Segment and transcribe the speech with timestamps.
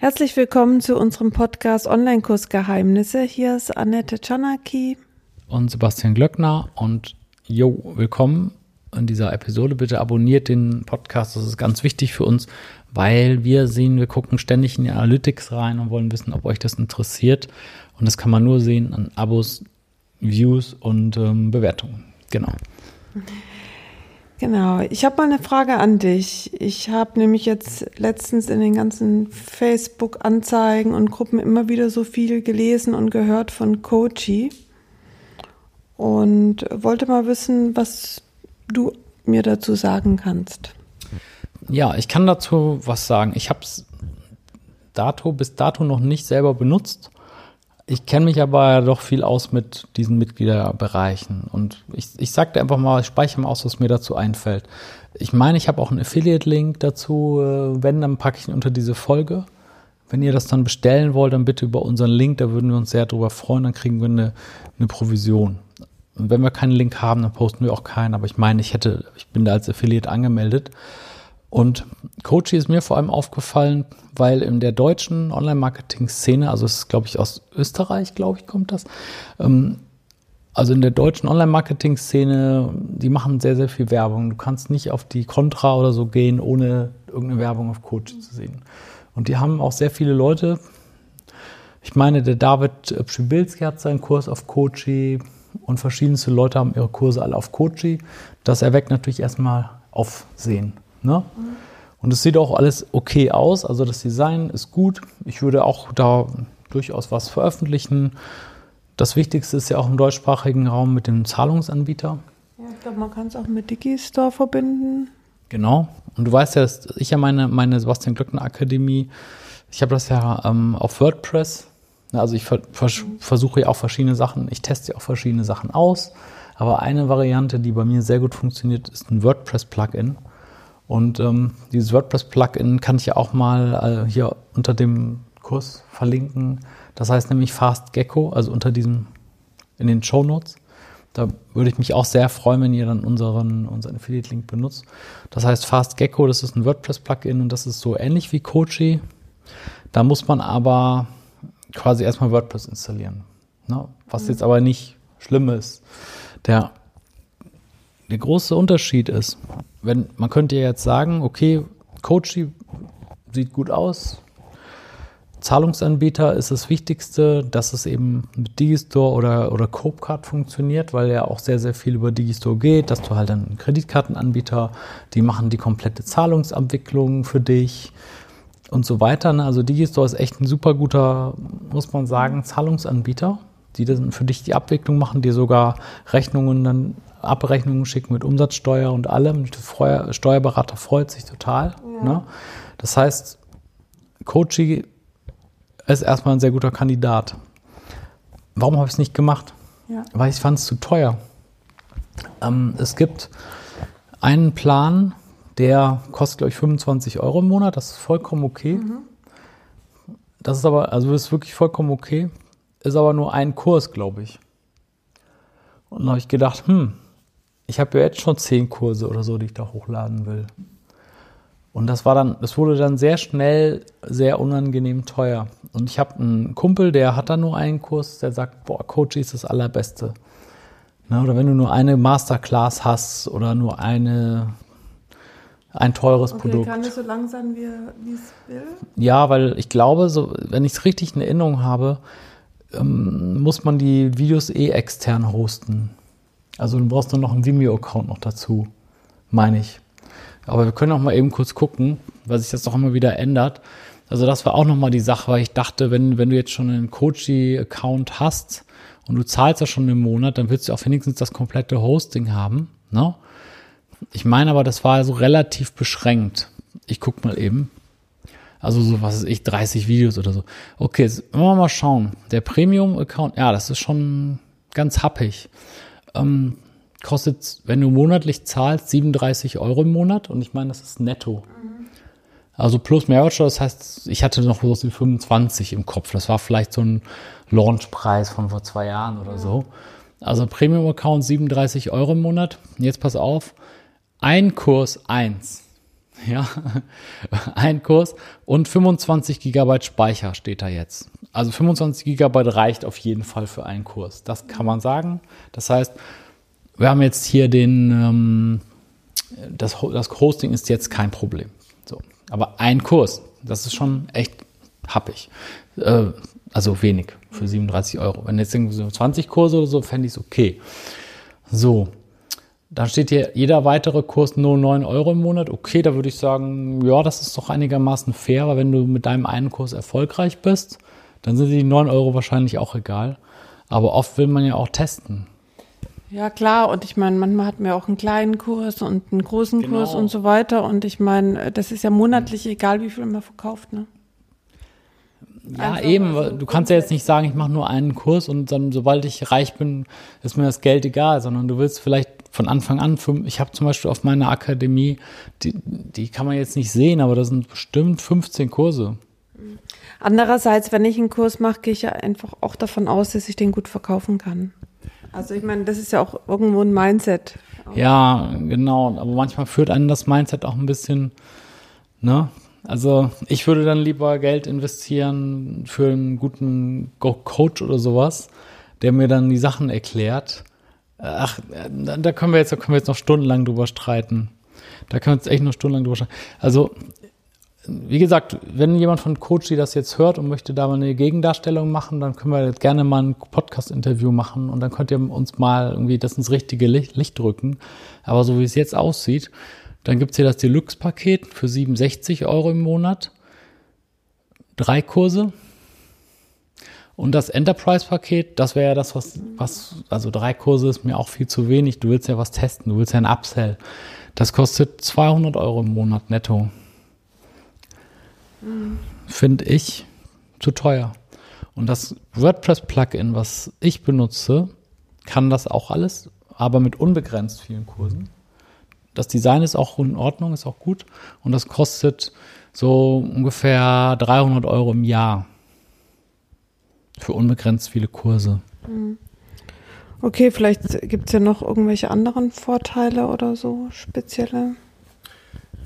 [0.00, 3.22] Herzlich willkommen zu unserem Podcast Online-Kurs Geheimnisse.
[3.22, 4.96] Hier ist Annette Czanaki
[5.48, 7.16] und Sebastian Glöckner und
[7.48, 8.52] jo, willkommen
[8.96, 9.74] in dieser Episode.
[9.74, 12.46] Bitte abonniert den Podcast, das ist ganz wichtig für uns,
[12.92, 16.60] weil wir sehen, wir gucken ständig in die Analytics rein und wollen wissen, ob euch
[16.60, 17.48] das interessiert.
[17.98, 19.64] Und das kann man nur sehen an Abos,
[20.20, 22.04] Views und ähm, Bewertungen.
[22.30, 22.52] Genau.
[24.38, 26.52] Genau, ich habe mal eine Frage an dich.
[26.60, 32.40] Ich habe nämlich jetzt letztens in den ganzen Facebook-Anzeigen und Gruppen immer wieder so viel
[32.42, 34.50] gelesen und gehört von Coachy
[35.96, 38.22] und wollte mal wissen, was
[38.72, 38.92] du
[39.24, 40.72] mir dazu sagen kannst.
[41.68, 43.32] Ja, ich kann dazu was sagen.
[43.34, 43.86] Ich habe es
[44.94, 47.10] dato bis dato noch nicht selber benutzt
[47.90, 51.44] ich kenne mich aber doch viel aus mit diesen Mitgliederbereichen.
[51.50, 54.64] Und ich, ich sag dir einfach mal, ich speichere mal aus, was mir dazu einfällt.
[55.14, 57.40] Ich meine, ich habe auch einen Affiliate-Link dazu.
[57.40, 59.46] Äh, wenn, dann packe ich ihn unter diese Folge.
[60.10, 62.90] Wenn ihr das dann bestellen wollt, dann bitte über unseren Link, da würden wir uns
[62.90, 64.32] sehr drüber freuen, dann kriegen wir eine,
[64.78, 65.58] eine Provision.
[66.16, 68.14] Und wenn wir keinen Link haben, dann posten wir auch keinen.
[68.14, 70.70] Aber ich meine, ich hätte, ich bin da als Affiliate angemeldet.
[71.50, 71.86] Und
[72.22, 77.06] Coachy ist mir vor allem aufgefallen, weil in der deutschen Online-Marketing-Szene, also es ist, glaube
[77.06, 78.84] ich, aus Österreich, glaube ich, kommt das,
[79.38, 79.78] ähm,
[80.52, 84.30] also in der deutschen Online-Marketing-Szene, die machen sehr, sehr viel Werbung.
[84.30, 88.34] Du kannst nicht auf die Contra oder so gehen, ohne irgendeine Werbung auf Coachy zu
[88.34, 88.62] sehen.
[89.14, 90.58] Und die haben auch sehr viele Leute.
[91.80, 95.20] Ich meine, der David Pschibilski hat seinen Kurs auf Coachy
[95.62, 97.98] und verschiedenste Leute haben ihre Kurse alle auf Coachy.
[98.42, 100.74] Das erweckt natürlich erstmal Aufsehen.
[101.02, 101.22] Ne?
[102.00, 103.64] Und es sieht auch alles okay aus.
[103.64, 105.00] Also das Design ist gut.
[105.24, 106.26] Ich würde auch da
[106.70, 108.12] durchaus was veröffentlichen.
[108.96, 112.18] Das Wichtigste ist ja auch im deutschsprachigen Raum mit dem Zahlungsanbieter.
[112.58, 115.08] Ja, ich glaube, man kann es auch mit Digistore verbinden.
[115.48, 115.88] Genau.
[116.16, 119.08] Und du weißt ja, ich ja meine, meine Sebastian Glöckner Akademie,
[119.70, 121.68] ich habe das ja ähm, auf WordPress.
[122.12, 125.70] Also ich ver vers versuche ja auch verschiedene Sachen, ich teste ja auch verschiedene Sachen
[125.70, 126.12] aus.
[126.56, 130.16] Aber eine Variante, die bei mir sehr gut funktioniert, ist ein WordPress-Plugin.
[130.88, 136.60] Und ähm, dieses WordPress-Plugin kann ich ja auch mal äh, hier unter dem Kurs verlinken.
[136.94, 139.06] Das heißt nämlich Fast Gecko, also unter diesem,
[139.76, 140.56] in den Show Notes.
[141.12, 144.84] Da würde ich mich auch sehr freuen, wenn ihr dann unseren, unseren Affiliate-Link benutzt.
[145.30, 149.00] Das heißt Fast Gecko, das ist ein WordPress-Plugin und das ist so ähnlich wie Coachy.
[149.92, 151.06] Da muss man aber
[151.74, 153.24] quasi erstmal WordPress installieren.
[153.66, 153.88] Ne?
[154.08, 154.28] Was mhm.
[154.30, 155.82] jetzt aber nicht schlimm ist.
[156.46, 156.72] Der
[158.10, 159.36] der große Unterschied ist,
[159.88, 161.64] wenn man könnte ja jetzt sagen, okay,
[162.02, 162.52] Coachy
[163.32, 164.18] sieht gut aus,
[165.40, 171.24] Zahlungsanbieter ist das Wichtigste, dass es eben mit Digistore oder, oder Copecard funktioniert, weil ja
[171.24, 174.72] auch sehr, sehr viel über Digistore geht, dass du halt einen Kreditkartenanbieter,
[175.14, 177.92] die machen die komplette Zahlungsabwicklung für dich
[178.70, 179.32] und so weiter.
[179.32, 179.44] Ne?
[179.44, 181.34] Also Digistore ist echt ein super guter,
[181.72, 183.38] muss man sagen, Zahlungsanbieter,
[183.76, 185.76] die dann für dich die Abwicklung machen, dir sogar
[186.12, 189.46] Rechnungen dann Abrechnungen schicken mit Umsatzsteuer und allem.
[189.46, 191.74] Der Steuerberater freut sich total.
[191.98, 192.04] Ja.
[192.04, 192.22] Ne?
[192.76, 193.38] Das heißt,
[194.24, 194.84] Coachy
[195.86, 197.36] ist erstmal ein sehr guter Kandidat.
[198.54, 199.54] Warum habe ich es nicht gemacht?
[199.88, 200.04] Ja.
[200.12, 201.16] Weil ich fand es zu teuer.
[202.40, 203.30] Ähm, es gibt
[204.20, 205.14] einen Plan,
[205.58, 207.76] der kostet, glaube ich, 25 Euro im Monat.
[207.76, 208.74] Das ist vollkommen okay.
[208.74, 208.98] Mhm.
[210.40, 212.30] Das ist aber, also ist wirklich vollkommen okay.
[212.80, 214.38] Ist aber nur ein Kurs, glaube ich.
[215.90, 216.94] Und da habe ich gedacht, hm,
[217.68, 220.46] ich habe ja jetzt schon zehn Kurse oder so, die ich da hochladen will.
[221.72, 225.46] Und das war dann, das wurde dann sehr schnell sehr unangenehm teuer.
[225.72, 229.20] Und ich habe einen Kumpel, der hat da nur einen Kurs, der sagt, boah, Coachy
[229.20, 230.14] ist das Allerbeste.
[231.10, 234.54] Ne, oder wenn du nur eine Masterclass hast oder nur eine,
[235.70, 236.66] ein teures okay, Produkt.
[236.68, 238.62] Kann es so lang sein, wie es will?
[238.96, 241.98] Ja, weil ich glaube, so, wenn ich es richtig in Erinnerung habe,
[242.72, 245.90] ähm, muss man die Videos eh extern hosten.
[246.58, 248.66] Also du brauchst dann noch einen Vimeo-Account noch dazu,
[249.30, 249.80] meine ich.
[250.44, 253.60] Aber wir können auch mal eben kurz gucken, weil sich das doch immer wieder ändert.
[254.08, 256.70] Also das war auch nochmal die Sache, weil ich dachte, wenn, wenn du jetzt schon
[256.70, 258.64] einen Coachy-Account hast
[259.06, 262.32] und du zahlst ja schon im Monat, dann willst du auch wenigstens das komplette Hosting
[262.32, 262.68] haben.
[262.90, 263.14] Ne?
[264.12, 266.50] Ich meine aber, das war so relativ beschränkt.
[266.86, 267.70] Ich guck mal eben.
[268.60, 270.42] Also so, was ist ich, 30 Videos oder so.
[270.78, 272.12] Okay, jetzt wollen wir mal schauen.
[272.32, 274.40] Der Premium-Account, ja, das ist schon
[274.72, 275.48] ganz happig
[276.14, 276.58] ähm,
[277.02, 281.42] kostet, wenn du monatlich zahlst, 37 Euro im Monat und ich meine, das ist netto.
[281.62, 281.86] Mhm.
[282.58, 286.10] Also plus Mehrwertsteuer, das heißt, ich hatte noch so 25 im Kopf.
[286.10, 287.02] Das war vielleicht so ein
[287.50, 289.64] Launchpreis von vor zwei Jahren oder so.
[290.20, 292.58] Also Premium-Account 37 Euro im Monat.
[292.78, 293.54] Jetzt pass auf,
[294.20, 295.67] ein Kurs eins.
[296.26, 296.48] Ja,
[297.54, 301.10] ein Kurs und 25 Gigabyte Speicher steht da jetzt.
[301.32, 304.24] Also 25 Gigabyte reicht auf jeden Fall für einen Kurs.
[304.24, 305.20] Das kann man sagen.
[305.52, 305.92] Das heißt,
[306.76, 308.60] wir haben jetzt hier den, ähm,
[309.50, 311.50] das, das Hosting ist jetzt kein Problem.
[311.84, 312.00] So.
[312.30, 314.34] Aber ein Kurs, das ist schon echt
[314.86, 315.28] happig.
[315.76, 316.06] Äh,
[316.52, 318.24] also wenig für 37 Euro.
[318.26, 320.60] Wenn jetzt irgendwie so 20 Kurse oder so, fände ich es okay.
[321.50, 321.88] So.
[322.70, 325.48] Dann steht hier jeder weitere Kurs nur 9 Euro im Monat.
[325.48, 329.06] Okay, da würde ich sagen, ja, das ist doch einigermaßen fair, weil wenn du mit
[329.06, 330.78] deinem einen Kurs erfolgreich bist,
[331.22, 333.18] dann sind die 9 Euro wahrscheinlich auch egal.
[333.70, 335.26] Aber oft will man ja auch testen.
[336.10, 336.68] Ja, klar.
[336.68, 339.78] Und ich meine, manchmal hat man ja auch einen kleinen Kurs und einen großen genau.
[339.78, 340.64] Kurs und so weiter.
[340.64, 343.86] Und ich meine, das ist ja monatlich egal, wie viel man verkauft, ne?
[345.56, 346.14] Ja, Einfach eben.
[346.14, 349.04] So du kannst ja jetzt nicht sagen, ich mache nur einen Kurs und dann, sobald
[349.04, 349.86] ich reich bin,
[350.22, 353.66] ist mir das Geld egal, sondern du willst vielleicht von Anfang an, ich habe zum
[353.66, 354.98] Beispiel auf meiner Akademie,
[355.42, 358.96] die, die kann man jetzt nicht sehen, aber da sind bestimmt 15 Kurse.
[360.00, 363.36] Andererseits, wenn ich einen Kurs mache, gehe ich ja einfach auch davon aus, dass ich
[363.36, 364.52] den gut verkaufen kann.
[365.12, 367.38] Also ich meine, das ist ja auch irgendwo ein Mindset.
[367.74, 368.96] Ja, genau.
[368.98, 371.12] Aber manchmal führt einen das Mindset auch ein bisschen,
[372.00, 372.28] ne?
[372.68, 378.28] Also ich würde dann lieber Geld investieren für einen guten Coach oder sowas,
[378.82, 380.44] der mir dann die Sachen erklärt.
[380.98, 381.38] Ach,
[381.70, 384.28] da können wir jetzt, da können wir jetzt noch stundenlang drüber streiten.
[384.90, 386.12] Da können wir jetzt echt noch stundenlang drüber streiten.
[386.40, 386.72] Also,
[387.66, 391.70] wie gesagt, wenn jemand von Coachy das jetzt hört und möchte da mal eine Gegendarstellung
[391.70, 395.38] machen, dann können wir jetzt gerne mal ein Podcast-Interview machen und dann könnt ihr uns
[395.38, 397.56] mal irgendwie das ins richtige Licht, Licht drücken.
[398.02, 399.30] Aber so wie es jetzt aussieht,
[399.88, 403.10] dann gibt es hier das Deluxe-Paket für 67 Euro im Monat.
[404.54, 405.32] Drei Kurse.
[406.94, 411.08] Und das Enterprise-Paket, das wäre ja das, was, was, also drei Kurse ist mir auch
[411.08, 411.80] viel zu wenig.
[411.80, 413.56] Du willst ja was testen, du willst ja ein Upsell.
[414.14, 416.50] Das kostet 200 Euro im Monat netto.
[418.42, 418.80] Mhm.
[419.06, 419.86] Finde ich
[420.38, 420.92] zu teuer.
[421.54, 424.50] Und das WordPress-Plugin, was ich benutze,
[425.06, 428.10] kann das auch alles, aber mit unbegrenzt vielen Kursen.
[428.98, 430.84] Das Design ist auch in Ordnung, ist auch gut.
[431.22, 432.12] Und das kostet
[432.52, 435.26] so ungefähr 300 Euro im Jahr.
[436.98, 438.40] Für unbegrenzt viele Kurse.
[438.66, 438.98] Mhm.
[440.02, 444.56] Okay, vielleicht gibt es ja noch irgendwelche anderen Vorteile oder so, spezielle.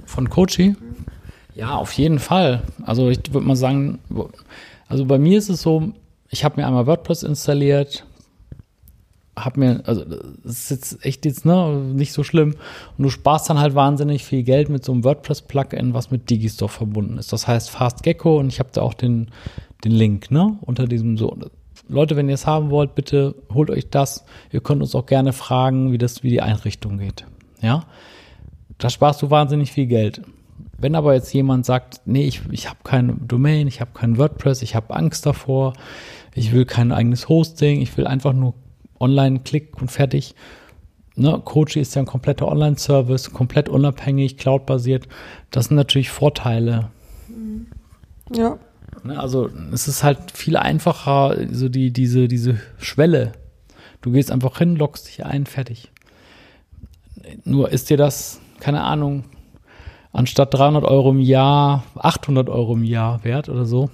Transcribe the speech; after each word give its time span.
Von 0.05 0.29
Kochi? 0.29 0.77
Ja, 1.55 1.77
auf 1.77 1.93
jeden 1.95 2.19
Fall. 2.19 2.63
Also 2.85 3.09
ich 3.09 3.21
würde 3.33 3.47
mal 3.47 3.57
sagen, 3.57 3.99
also 4.89 5.07
bei 5.07 5.19
mir 5.19 5.39
ist 5.39 5.49
es 5.49 5.63
so, 5.63 5.93
ich 6.29 6.45
habe 6.45 6.61
mir 6.61 6.67
einmal 6.67 6.87
WordPress 6.87 7.23
installiert, 7.23 8.07
hab 9.37 9.57
mir, 9.57 9.83
also 9.87 10.05
das 10.05 10.31
ist 10.45 10.71
jetzt 10.71 11.07
echt 11.07 11.25
jetzt 11.25 11.47
ne, 11.47 11.75
nicht 11.95 12.13
so 12.13 12.23
schlimm. 12.23 12.55
Und 12.99 13.03
du 13.03 13.11
sparst 13.11 13.49
dann 13.49 13.59
halt 13.59 13.75
wahnsinnig 13.75 14.25
viel 14.25 14.43
Geld 14.43 14.69
mit 14.69 14.85
so 14.85 14.93
einem 14.93 15.05
WordPress-Plugin, 15.05 15.95
was 15.95 16.11
mit 16.11 16.29
Digistore 16.29 16.71
verbunden 16.71 17.19
ist. 17.19 17.33
Das 17.33 17.49
heißt 17.49 17.71
FastGecko 17.71 18.39
und 18.39 18.49
ich 18.49 18.59
habe 18.59 18.69
da 18.73 18.83
auch 18.83 18.95
den, 18.95 19.31
den 19.85 19.93
Link, 19.93 20.31
ne, 20.31 20.59
unter 20.61 20.87
diesem 20.87 21.17
so. 21.17 21.37
Leute, 21.89 22.17
wenn 22.17 22.29
ihr 22.29 22.35
es 22.35 22.47
haben 22.47 22.71
wollt, 22.71 22.95
bitte 22.95 23.35
holt 23.53 23.71
euch 23.71 23.91
das. 23.91 24.25
Ihr 24.51 24.61
könnt 24.61 24.83
uns 24.83 24.95
auch 24.95 25.07
gerne 25.07 25.33
fragen, 25.33 25.93
wie 25.93 25.99
das, 25.99 26.23
wie 26.23 26.31
die 26.31 26.41
Einrichtung 26.41 26.99
geht. 26.99 27.27
Ja, 27.61 27.85
da 28.79 28.91
sparst 28.91 29.23
du 29.23 29.31
wahnsinnig 29.31 29.73
viel 29.73 29.87
Geld. 29.87 30.23
Wenn 30.79 30.95
aber 30.95 31.15
jetzt 31.15 31.33
jemand 31.33 31.65
sagt, 31.65 32.03
nee, 32.07 32.25
ich, 32.25 32.43
ich 32.51 32.69
habe 32.69 32.81
kein 32.83 33.27
Domain, 33.29 33.69
ich 33.69 33.81
habe 33.81 33.93
kein 33.95 34.19
WordPress, 34.19 34.63
ich 34.63 34.75
habe 34.75 34.95
Angst 34.95 35.27
davor, 35.27 35.75
ich 36.35 36.53
will 36.53 36.65
kein 36.65 36.93
eigenes 36.93 37.29
Hosting, 37.29 37.81
ich 37.81 37.97
will 37.97 38.07
einfach 38.07 38.33
nur 38.33 38.55
Online-Klick 39.03 39.81
und 39.81 39.91
fertig. 39.91 40.35
Ne, 41.15 41.41
Coachy 41.45 41.81
ist 41.81 41.95
ja 41.95 42.03
ein 42.03 42.07
kompletter 42.07 42.49
Online-Service, 42.49 43.33
komplett 43.33 43.69
unabhängig, 43.69 44.39
cloud-basiert. 44.39 45.09
Das 45.51 45.67
sind 45.67 45.77
natürlich 45.77 46.11
Vorteile. 46.11 46.91
Ja. 48.35 48.59
Ne, 49.05 49.19
also 49.19 49.51
es 49.73 49.89
ist 49.89 50.03
halt 50.03 50.31
viel 50.33 50.57
einfacher, 50.57 51.37
so 51.51 51.69
die, 51.69 51.93
diese, 51.93 52.29
diese 52.29 52.61
Schwelle. 52.79 53.33
Du 54.01 54.13
gehst 54.13 54.31
einfach 54.31 54.59
hin, 54.59 54.77
loggst 54.77 55.09
dich 55.09 55.25
ein, 55.25 55.45
fertig. 55.47 55.91
Nur 57.45 57.71
ist 57.71 57.91
dir 57.91 57.97
das, 57.97 58.41
keine 58.59 58.83
Ahnung, 58.83 59.25
anstatt 60.13 60.55
300 60.55 60.85
Euro 60.85 61.11
im 61.11 61.21
Jahr 61.21 61.85
800 61.97 62.49
Euro 62.49 62.75
im 62.75 62.85
Jahr 62.85 63.23
wert 63.25 63.49
oder 63.49 63.67
so. 63.67 63.91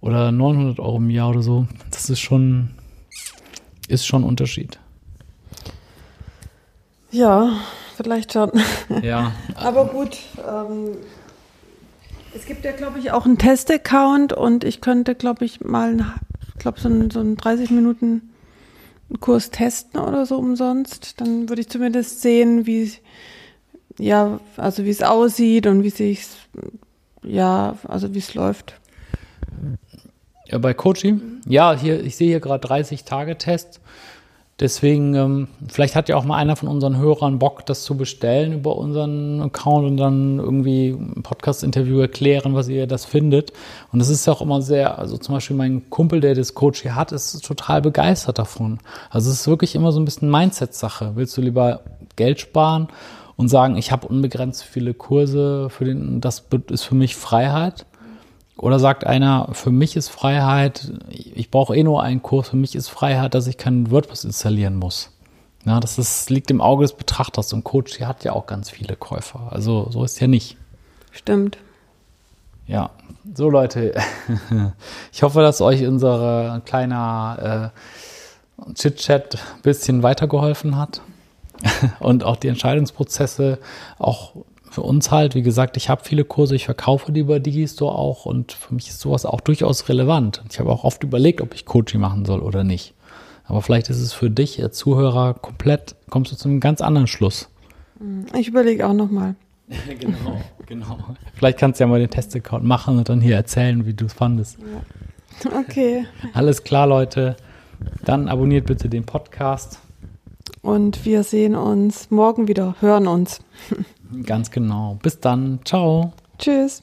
Oder 0.00 0.32
900 0.32 0.80
Euro 0.80 0.96
im 0.96 1.10
Jahr 1.10 1.30
oder 1.30 1.42
so. 1.42 1.66
Das 1.90 2.08
ist 2.08 2.20
schon 2.20 2.70
ist 3.90 4.06
schon 4.06 4.22
ein 4.22 4.28
Unterschied. 4.28 4.78
Ja, 7.10 7.52
vielleicht 7.96 8.32
schon. 8.32 8.50
Ja. 9.02 9.32
Aber 9.54 9.86
gut, 9.86 10.18
ähm, 10.48 10.96
es 12.34 12.46
gibt 12.46 12.64
ja, 12.64 12.72
glaube 12.72 12.98
ich, 12.98 13.12
auch 13.12 13.26
einen 13.26 13.38
Test-Account 13.38 14.32
und 14.32 14.64
ich 14.64 14.80
könnte, 14.80 15.14
glaube 15.14 15.44
ich, 15.44 15.60
mal, 15.60 16.14
glaube 16.58 16.80
so 16.80 16.88
einen, 16.88 17.10
so 17.10 17.20
einen 17.20 17.36
30 17.36 17.70
Minuten 17.70 18.30
Kurs 19.18 19.50
testen 19.50 20.00
oder 20.00 20.24
so 20.26 20.36
umsonst. 20.38 21.20
Dann 21.20 21.48
würde 21.48 21.62
ich 21.62 21.68
zumindest 21.68 22.20
sehen, 22.22 22.66
wie 22.66 22.92
ja, 23.98 24.40
also 24.56 24.84
wie 24.84 24.90
es 24.90 25.02
aussieht 25.02 25.66
und 25.66 25.82
wie 25.82 25.90
sich 25.90 26.26
ja, 27.22 27.76
also 27.86 28.14
wie 28.14 28.18
es 28.18 28.34
läuft. 28.34 28.79
Ja, 30.50 30.58
bei 30.58 30.74
Coaching? 30.74 31.20
Ja, 31.46 31.74
hier, 31.74 32.02
ich 32.02 32.16
sehe 32.16 32.28
hier 32.28 32.40
gerade 32.40 32.66
30 32.66 33.04
Tage 33.04 33.38
Test. 33.38 33.80
Deswegen, 34.58 35.14
ähm, 35.14 35.48
vielleicht 35.68 35.94
hat 35.94 36.10
ja 36.10 36.16
auch 36.16 36.24
mal 36.24 36.36
einer 36.36 36.56
von 36.56 36.68
unseren 36.68 36.98
Hörern 36.98 37.38
Bock, 37.38 37.64
das 37.64 37.84
zu 37.84 37.96
bestellen 37.96 38.52
über 38.52 38.76
unseren 38.76 39.40
Account 39.40 39.86
und 39.86 39.96
dann 39.96 40.38
irgendwie 40.38 40.90
ein 40.90 41.22
Podcast-Interview 41.22 42.00
erklären, 42.00 42.54
was 42.54 42.68
ihr 42.68 42.86
das 42.86 43.06
findet. 43.06 43.52
Und 43.90 44.00
das 44.00 44.10
ist 44.10 44.26
ja 44.26 44.32
auch 44.34 44.42
immer 44.42 44.60
sehr, 44.60 44.98
also 44.98 45.16
zum 45.16 45.36
Beispiel 45.36 45.56
mein 45.56 45.88
Kumpel, 45.88 46.20
der 46.20 46.34
das 46.34 46.52
Coach 46.54 46.82
hier 46.82 46.94
hat, 46.94 47.12
ist 47.12 47.42
total 47.42 47.80
begeistert 47.80 48.38
davon. 48.38 48.80
Also 49.08 49.30
es 49.30 49.40
ist 49.40 49.46
wirklich 49.48 49.74
immer 49.76 49.92
so 49.92 50.00
ein 50.00 50.04
bisschen 50.04 50.30
Mindset-Sache. 50.30 51.12
Willst 51.14 51.36
du 51.36 51.40
lieber 51.40 51.80
Geld 52.16 52.40
sparen 52.40 52.88
und 53.36 53.48
sagen, 53.48 53.76
ich 53.76 53.92
habe 53.92 54.08
unbegrenzt 54.08 54.64
viele 54.64 54.92
Kurse, 54.92 55.70
für 55.70 55.86
den, 55.86 56.20
das 56.20 56.44
ist 56.68 56.82
für 56.82 56.96
mich 56.96 57.16
Freiheit? 57.16 57.86
Oder 58.60 58.78
sagt 58.78 59.06
einer, 59.06 59.48
für 59.52 59.70
mich 59.70 59.96
ist 59.96 60.10
Freiheit, 60.10 60.92
ich 61.08 61.50
brauche 61.50 61.74
eh 61.74 61.82
nur 61.82 62.02
einen 62.02 62.20
Kurs, 62.20 62.50
für 62.50 62.56
mich 62.56 62.74
ist 62.74 62.88
Freiheit, 62.88 63.34
dass 63.34 63.46
ich 63.46 63.56
keinen 63.56 63.90
WordPress 63.90 64.24
installieren 64.24 64.76
muss. 64.76 65.10
Ja, 65.64 65.80
das 65.80 65.98
ist, 65.98 66.28
liegt 66.28 66.50
im 66.50 66.60
Auge 66.60 66.84
des 66.84 66.92
Betrachters. 66.92 67.54
Und 67.54 67.64
Coach 67.64 67.96
hier 67.96 68.06
hat 68.06 68.22
ja 68.22 68.32
auch 68.32 68.44
ganz 68.44 68.68
viele 68.68 68.96
Käufer. 68.96 69.48
Also 69.50 69.88
so 69.90 70.04
ist 70.04 70.20
ja 70.20 70.26
nicht. 70.26 70.58
Stimmt. 71.10 71.56
Ja, 72.66 72.90
so 73.34 73.48
Leute, 73.48 73.94
ich 75.12 75.22
hoffe, 75.22 75.40
dass 75.40 75.62
euch 75.62 75.86
unser 75.86 76.60
kleiner 76.66 77.72
äh, 78.62 78.74
Chit-Chat 78.74 79.36
ein 79.36 79.62
bisschen 79.62 80.02
weitergeholfen 80.02 80.76
hat 80.76 81.00
und 81.98 82.24
auch 82.24 82.36
die 82.36 82.48
Entscheidungsprozesse 82.48 83.58
auch 83.98 84.34
für 84.70 84.82
uns 84.82 85.10
halt, 85.10 85.34
wie 85.34 85.42
gesagt, 85.42 85.76
ich 85.76 85.88
habe 85.88 86.04
viele 86.04 86.24
Kurse, 86.24 86.54
ich 86.54 86.64
verkaufe 86.64 87.10
die 87.10 87.20
über 87.20 87.40
Digistore 87.40 87.96
auch 87.96 88.24
und 88.24 88.52
für 88.52 88.72
mich 88.72 88.88
ist 88.88 89.00
sowas 89.00 89.26
auch 89.26 89.40
durchaus 89.40 89.88
relevant. 89.88 90.42
Ich 90.48 90.60
habe 90.60 90.70
auch 90.70 90.84
oft 90.84 91.02
überlegt, 91.02 91.40
ob 91.40 91.54
ich 91.54 91.66
Coaching 91.66 92.00
machen 92.00 92.24
soll 92.24 92.40
oder 92.40 92.62
nicht. 92.62 92.94
Aber 93.44 93.62
vielleicht 93.62 93.90
ist 93.90 94.00
es 94.00 94.12
für 94.12 94.30
dich, 94.30 94.62
Zuhörer, 94.70 95.34
komplett, 95.34 95.96
kommst 96.08 96.30
du 96.30 96.36
zu 96.36 96.48
einem 96.48 96.60
ganz 96.60 96.80
anderen 96.80 97.08
Schluss. 97.08 97.48
Ich 98.38 98.46
überlege 98.46 98.86
auch 98.86 98.92
nochmal. 98.92 99.34
genau, 99.98 100.40
genau. 100.66 100.98
Vielleicht 101.34 101.58
kannst 101.58 101.80
du 101.80 101.84
ja 101.84 101.88
mal 101.88 101.98
den 101.98 102.10
Testaccount 102.10 102.64
machen 102.64 102.98
und 102.98 103.08
dann 103.08 103.20
hier 103.20 103.34
erzählen, 103.34 103.86
wie 103.86 103.94
du 103.94 104.06
es 104.06 104.12
fandest. 104.12 104.58
Okay. 105.44 106.06
Alles 106.32 106.62
klar, 106.62 106.86
Leute. 106.86 107.36
Dann 108.04 108.28
abonniert 108.28 108.66
bitte 108.66 108.88
den 108.88 109.04
Podcast. 109.04 109.80
Und 110.62 111.04
wir 111.04 111.24
sehen 111.24 111.56
uns 111.56 112.10
morgen 112.10 112.46
wieder, 112.46 112.76
hören 112.80 113.08
uns. 113.08 113.40
Ganz 114.24 114.50
genau. 114.50 114.98
Bis 115.02 115.20
dann. 115.20 115.60
Ciao. 115.64 116.12
Tschüss. 116.38 116.82